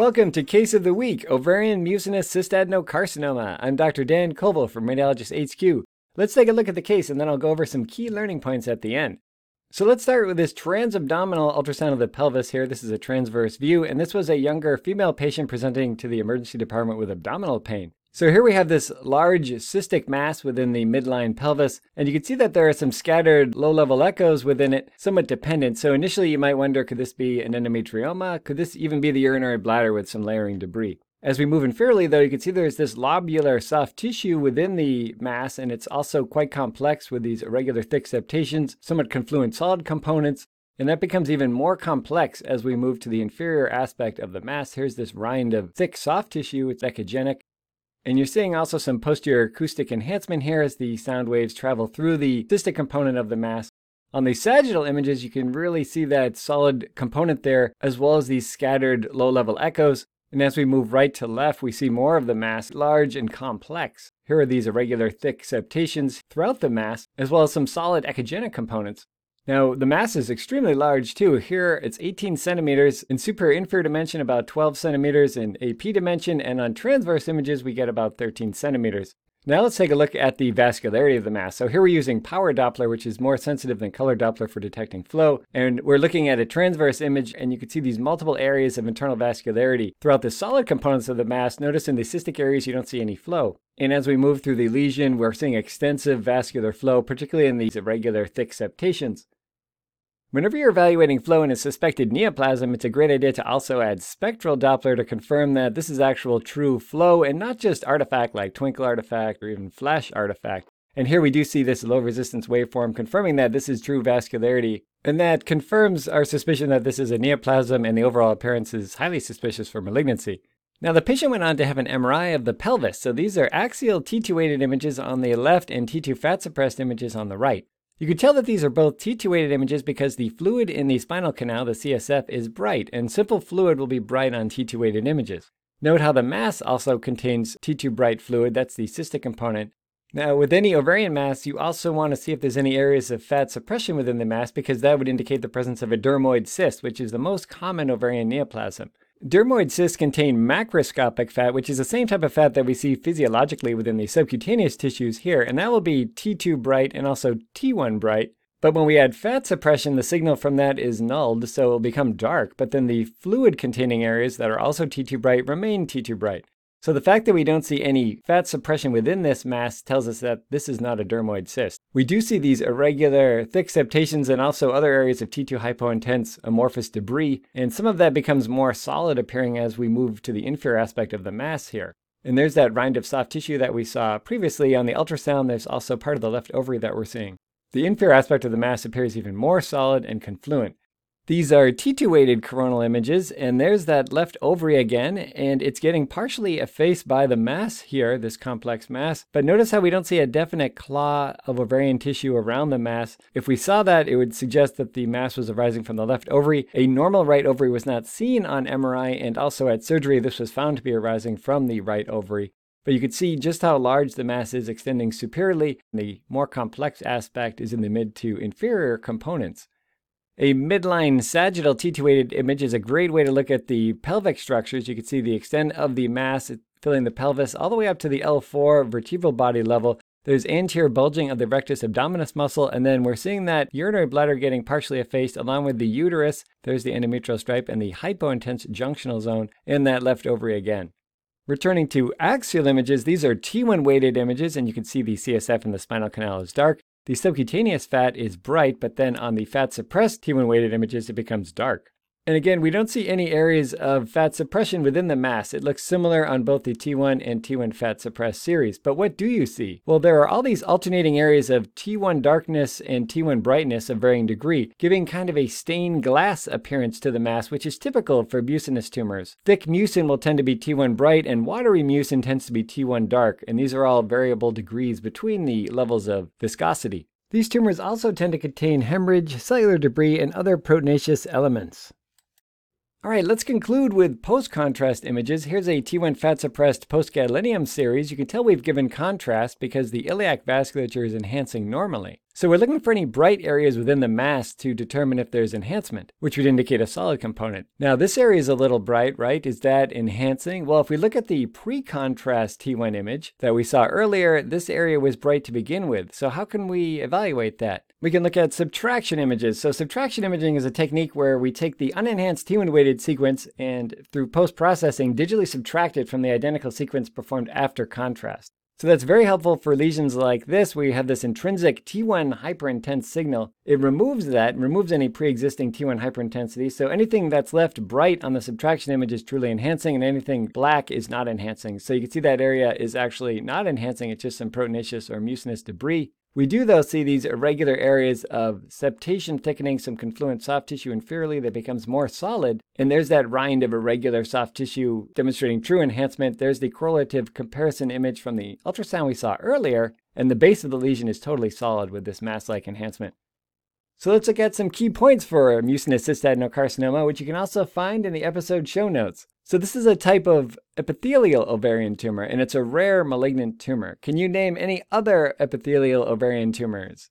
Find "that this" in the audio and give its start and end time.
105.54-105.90, 113.36-113.68, 116.70-117.00, 170.20-170.66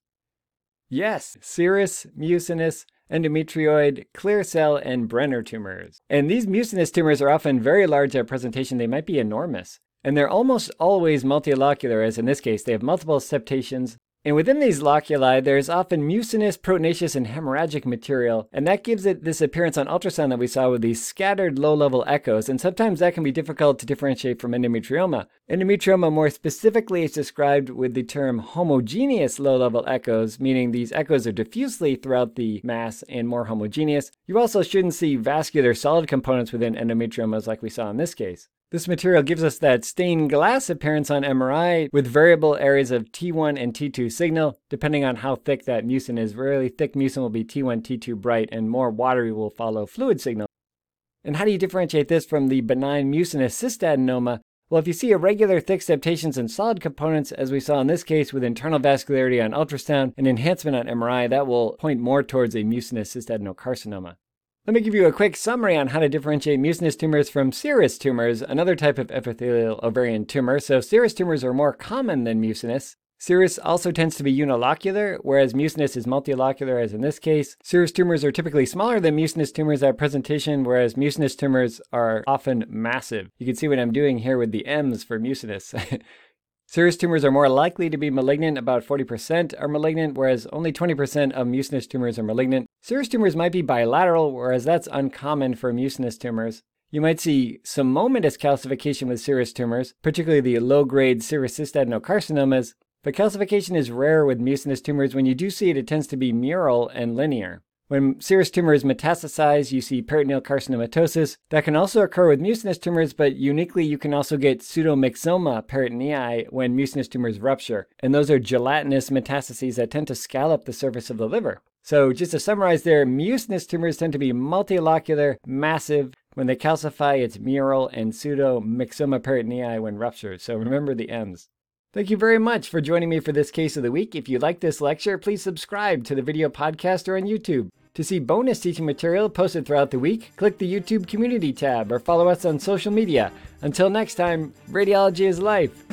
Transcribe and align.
Yes, 0.90 1.38
serous, 1.42 2.08
mucinous, 2.16 2.88
endometrioid, 3.12 4.06
clear 4.16 4.44
cell, 4.44 4.76
and 4.76 5.08
Brenner 5.08 5.44
tumors. 5.44 6.02
And 6.10 6.28
these 6.28 6.48
mucinous 6.48 6.90
tumors 6.90 7.22
are 7.22 7.30
often 7.30 7.60
very 7.60 7.86
large 7.86 8.16
at 8.16 8.26
presentation. 8.26 8.80
They 8.80 8.88
might 8.88 9.06
be 9.06 9.20
enormous. 9.20 9.80
And 10.04 10.18
they're 10.18 10.28
almost 10.28 10.72
always 10.80 11.24
multilocular, 11.24 12.04
as 12.04 12.18
in 12.18 12.26
this 12.26 12.42
case, 12.42 12.64
they 12.64 12.72
have 12.72 12.82
multiple 12.82 13.20
septations, 13.20 14.00
and 14.26 14.36
within 14.36 14.60
these 14.60 14.82
loculi, 14.82 15.44
there's 15.44 15.70
often 15.70 16.06
mucinous, 16.06 16.58
proteinaceous, 16.58 17.16
and 17.16 17.28
hemorrhagic 17.28 17.86
material, 17.86 18.50
and 18.52 18.68
that 18.68 18.84
gives 18.84 19.06
it 19.06 19.24
this 19.24 19.42
appearance 19.42 19.78
on 19.78 19.88
ultrasound 19.88 20.30
that 20.30 20.40
we 20.40 20.48
saw 20.48 20.70
with 20.70 20.82
these 20.82 21.06
scattered 21.06 21.58
low-level 21.58 22.04
echoes, 22.08 22.50
and 22.50 22.60
sometimes 22.60 23.00
that 23.00 23.14
can 23.14 23.24
be 23.24 23.32
difficult 23.32 23.80
to 23.80 23.86
differentiate 23.86 24.42
from 24.42 24.52
endometrioma. 24.52 25.28
Endometrioma 25.50 26.12
more 26.12 26.30
specifically 26.30 27.04
is 27.04 27.14
described 27.14 27.70
with 27.70 27.94
the 27.94 28.04
term 28.04 28.40
homogeneous 28.40 29.40
low-level 29.40 29.86
echoes, 29.88 30.40
meaning 30.40 30.72
these 30.72 30.92
echoes 30.92 31.26
are 31.26 31.32
diffusely 31.32 31.96
throughout 31.96 32.36
the 32.36 32.62
mass 32.64 33.04
and 33.10 33.28
more 33.28 33.46
homogeneous. 33.46 34.12
You 34.28 34.38
also 34.38 34.62
shouldn't 34.62 34.94
see 34.94 35.16
vascular 35.16 35.74
solid 35.74 36.08
components 36.08 36.52
within 36.52 36.76
endometriomas 36.76 37.48
like 37.48 37.62
we 37.62 37.70
saw 37.70 37.90
in 37.90 37.98
this 37.98 38.14
case. 38.14 38.50
This 38.72 38.88
material 38.88 39.24
gives 39.24 39.44
us 39.44 39.58
that 39.58 39.84
stained 39.84 40.30
glass 40.30 40.70
appearance 40.70 41.10
on 41.10 41.24
MRI 41.24 41.90
with 41.92 42.06
variable 42.06 42.56
areas 42.58 42.92
of 42.92 43.12
T1 43.12 43.60
and 43.60 43.74
T2 43.74 44.12
signal, 44.12 44.60
depending 44.70 45.04
on 45.04 45.16
how 45.18 45.38
thick 45.38 45.66
that 45.66 45.88
mucin 45.88 46.20
is. 46.20 46.36
Really 46.36 46.70
thick 46.70 46.94
mucin 46.94 47.18
will 47.18 47.32
be 47.32 47.44
T1, 47.44 47.82
T2 47.82 48.16
bright, 48.16 48.50
and 48.52 48.70
more 48.70 48.92
watery 48.92 49.32
will 49.32 49.50
follow 49.50 49.88
fluid 49.88 50.22
signal. 50.22 50.46
And 51.24 51.38
how 51.38 51.46
do 51.46 51.52
you 51.52 51.58
differentiate 51.58 52.10
this 52.10 52.28
from 52.28 52.48
the 52.48 52.62
benign 52.62 53.10
mucinous 53.10 53.60
cystadenoma? 53.60 54.42
Well, 54.70 54.80
if 54.80 54.86
you 54.86 54.94
see 54.94 55.10
irregular 55.10 55.60
thick 55.60 55.82
septations 55.82 56.38
and 56.38 56.52
solid 56.52 56.80
components, 56.80 57.32
as 57.32 57.52
we 57.52 57.60
saw 57.60 57.82
in 57.82 57.88
this 57.88 58.04
case 58.04 58.32
with 58.32 58.44
internal 58.44 58.80
vascularity 58.80 59.44
on 59.44 59.50
ultrasound 59.50 60.14
and 60.16 60.28
enhancement 60.28 60.78
on 60.78 60.86
MRI, 60.86 61.28
that 61.28 61.48
will 61.48 61.74
point 61.80 62.00
more 62.00 62.22
towards 62.22 62.56
a 62.56 62.62
mucinous 62.62 63.16
cystadenocarcinoma. 63.16 64.18
Let 64.70 64.76
me 64.76 64.82
give 64.82 64.94
you 64.94 65.08
a 65.08 65.12
quick 65.12 65.36
summary 65.36 65.76
on 65.76 65.88
how 65.88 66.00
to 66.00 66.08
differentiate 66.08 66.60
mucinous 66.60 66.96
tumors 66.96 67.28
from 67.28 67.52
serous 67.52 67.98
tumors, 67.98 68.44
another 68.44 68.76
type 68.76 69.00
of 69.00 69.10
epithelial 69.10 69.80
ovarian 69.82 70.28
tumor. 70.28 70.60
So 70.60 70.80
serous 70.80 71.16
tumors 71.16 71.44
are 71.44 71.56
more 71.56 71.74
common 71.74 72.24
than 72.24 72.40
mucinous. 72.40 72.96
Serous 73.20 73.58
also 73.64 73.92
tends 73.92 74.16
to 74.18 74.24
be 74.24 74.32
unilocular, 74.32 75.18
whereas 75.24 75.56
mucinous 75.56 75.98
is 75.98 76.06
multilocular, 76.06 76.80
as 76.80 76.94
in 76.94 77.02
this 77.02 77.18
case. 77.18 77.58
Serous 77.64 77.92
tumors 77.92 78.24
are 78.24 78.32
typically 78.32 78.68
smaller 78.68 79.00
than 79.00 79.16
mucinous 79.16 79.52
tumors 79.52 79.82
at 79.82 79.98
presentation, 79.98 80.64
whereas 80.64 80.96
mucinous 80.96 81.36
tumors 81.36 81.82
are 81.92 82.24
often 82.28 82.64
massive. 82.70 83.32
You 83.40 83.48
can 83.48 83.56
see 83.56 83.68
what 83.68 83.80
I'm 83.80 83.92
doing 83.92 84.20
here 84.20 84.38
with 84.38 84.52
the 84.52 84.68
M's 84.68 85.04
for 85.04 85.18
mucinous. 85.18 85.74
Serous 86.72 87.00
tumors 87.00 87.26
are 87.26 87.32
more 87.32 87.50
likely 87.50 87.90
to 87.90 87.98
be 87.98 88.12
malignant, 88.12 88.56
about 88.56 88.86
40% 88.86 89.56
are 89.60 89.68
malignant, 89.68 90.16
whereas 90.16 90.46
only 90.54 90.72
20% 90.72 91.32
of 91.32 91.48
mucinous 91.48 91.88
tumors 91.88 92.20
are 92.20 92.24
malignant. 92.24 92.68
Serous 92.86 93.10
tumors 93.10 93.36
might 93.36 93.52
be 93.52 93.64
bilateral, 93.64 94.32
whereas 94.32 94.66
that's 94.66 94.88
uncommon 94.92 95.56
for 95.56 95.74
mucinous 95.74 96.16
tumors. 96.16 96.62
You 96.92 97.02
might 97.02 97.20
see 97.20 97.58
some 97.64 97.92
psammomatous 97.92 98.38
calcification 98.38 99.08
with 99.08 99.20
serous 99.20 99.52
tumors, 99.52 99.96
particularly 100.04 100.42
the 100.42 100.60
low-grade 100.60 101.24
serous 101.24 101.60
cystadenocarcinomas, 101.60 102.76
but 103.04 103.16
calcification 103.16 103.76
is 103.76 103.90
rare 103.90 104.24
with 104.24 104.40
mucinous 104.40 104.80
tumors. 104.80 105.16
When 105.16 105.26
you 105.26 105.34
do 105.34 105.50
see 105.50 105.72
it, 105.72 105.78
it 105.78 105.88
tends 105.88 106.06
to 106.06 106.18
be 106.18 106.32
mural 106.32 106.88
and 106.90 107.16
linear. 107.16 107.64
When 107.90 108.22
serous 108.22 108.52
tumors 108.52 108.84
metastasize, 108.84 109.72
you 109.72 109.82
see 109.82 110.04
peritoneal 110.04 110.42
carcinomatosis. 110.42 111.38
That 111.50 111.64
can 111.64 111.76
also 111.76 112.04
occur 112.04 112.30
with 112.30 112.40
mucinous 112.40 112.78
tumors, 112.78 113.14
but 113.14 113.36
uniquely, 113.36 113.84
you 113.84 113.98
can 113.98 114.14
also 114.14 114.38
get 114.38 114.60
pseudomyxoma 114.60 115.66
peritonei 115.66 116.46
when 116.52 116.76
mucinous 116.76 117.08
tumors 117.08 117.40
rupture. 117.40 117.88
And 118.00 118.14
those 118.14 118.30
are 118.30 118.38
gelatinous 118.38 119.10
metastases 119.10 119.78
that 119.78 119.90
tend 119.90 120.06
to 120.06 120.14
scallop 120.14 120.66
the 120.66 120.72
surface 120.72 121.10
of 121.10 121.18
the 121.18 121.28
liver. 121.28 121.62
So, 121.82 122.14
just 122.14 122.30
to 122.34 122.40
summarize 122.40 122.84
there, 122.84 123.08
mucinous 123.08 123.66
tumors 123.66 123.98
tend 123.98 124.14
to 124.14 124.20
be 124.20 124.34
multilocular, 124.34 125.38
massive. 125.48 126.14
When 126.36 126.46
they 126.46 126.56
calcify, 126.56 127.18
it's 127.18 127.40
mural 127.40 127.90
and 127.92 128.14
pseudomyxoma 128.14 129.20
peritonei 129.22 129.82
when 129.82 129.98
ruptured. 129.98 130.42
So, 130.42 130.56
remember 130.56 130.94
the 130.94 131.10
M's. 131.10 131.50
Thank 131.92 132.12
you 132.12 132.18
very 132.18 132.38
much 132.38 132.70
for 132.70 132.82
joining 132.82 133.10
me 133.10 133.20
for 133.20 133.32
this 133.32 133.50
case 133.50 133.76
of 133.78 133.82
the 133.82 133.92
week. 133.92 134.14
If 134.14 134.30
you 134.30 134.38
like 134.38 134.60
this 134.60 134.80
lecture, 134.80 135.18
please 135.18 135.42
subscribe 135.42 136.04
to 136.04 136.14
the 136.14 136.22
video 136.22 136.48
podcast 136.50 137.08
or 137.08 137.18
on 137.18 137.24
YouTube. 137.24 137.72
To 137.96 138.04
see 138.04 138.20
bonus 138.20 138.60
teaching 138.60 138.86
material 138.86 139.30
posted 139.30 139.66
throughout 139.66 139.92
the 139.92 140.00
week, 140.00 140.32
click 140.38 140.58
the 140.58 140.72
YouTube 140.72 141.08
community 141.08 141.52
tab 141.52 141.92
or 141.92 142.00
follow 142.00 142.28
us 142.30 142.46
on 142.46 142.60
social 142.60 142.92
media. 142.94 143.32
Until 143.62 143.90
next 143.90 144.16
time, 144.16 144.54
radiology 144.70 145.28
is 145.28 145.40
life. 145.40 145.86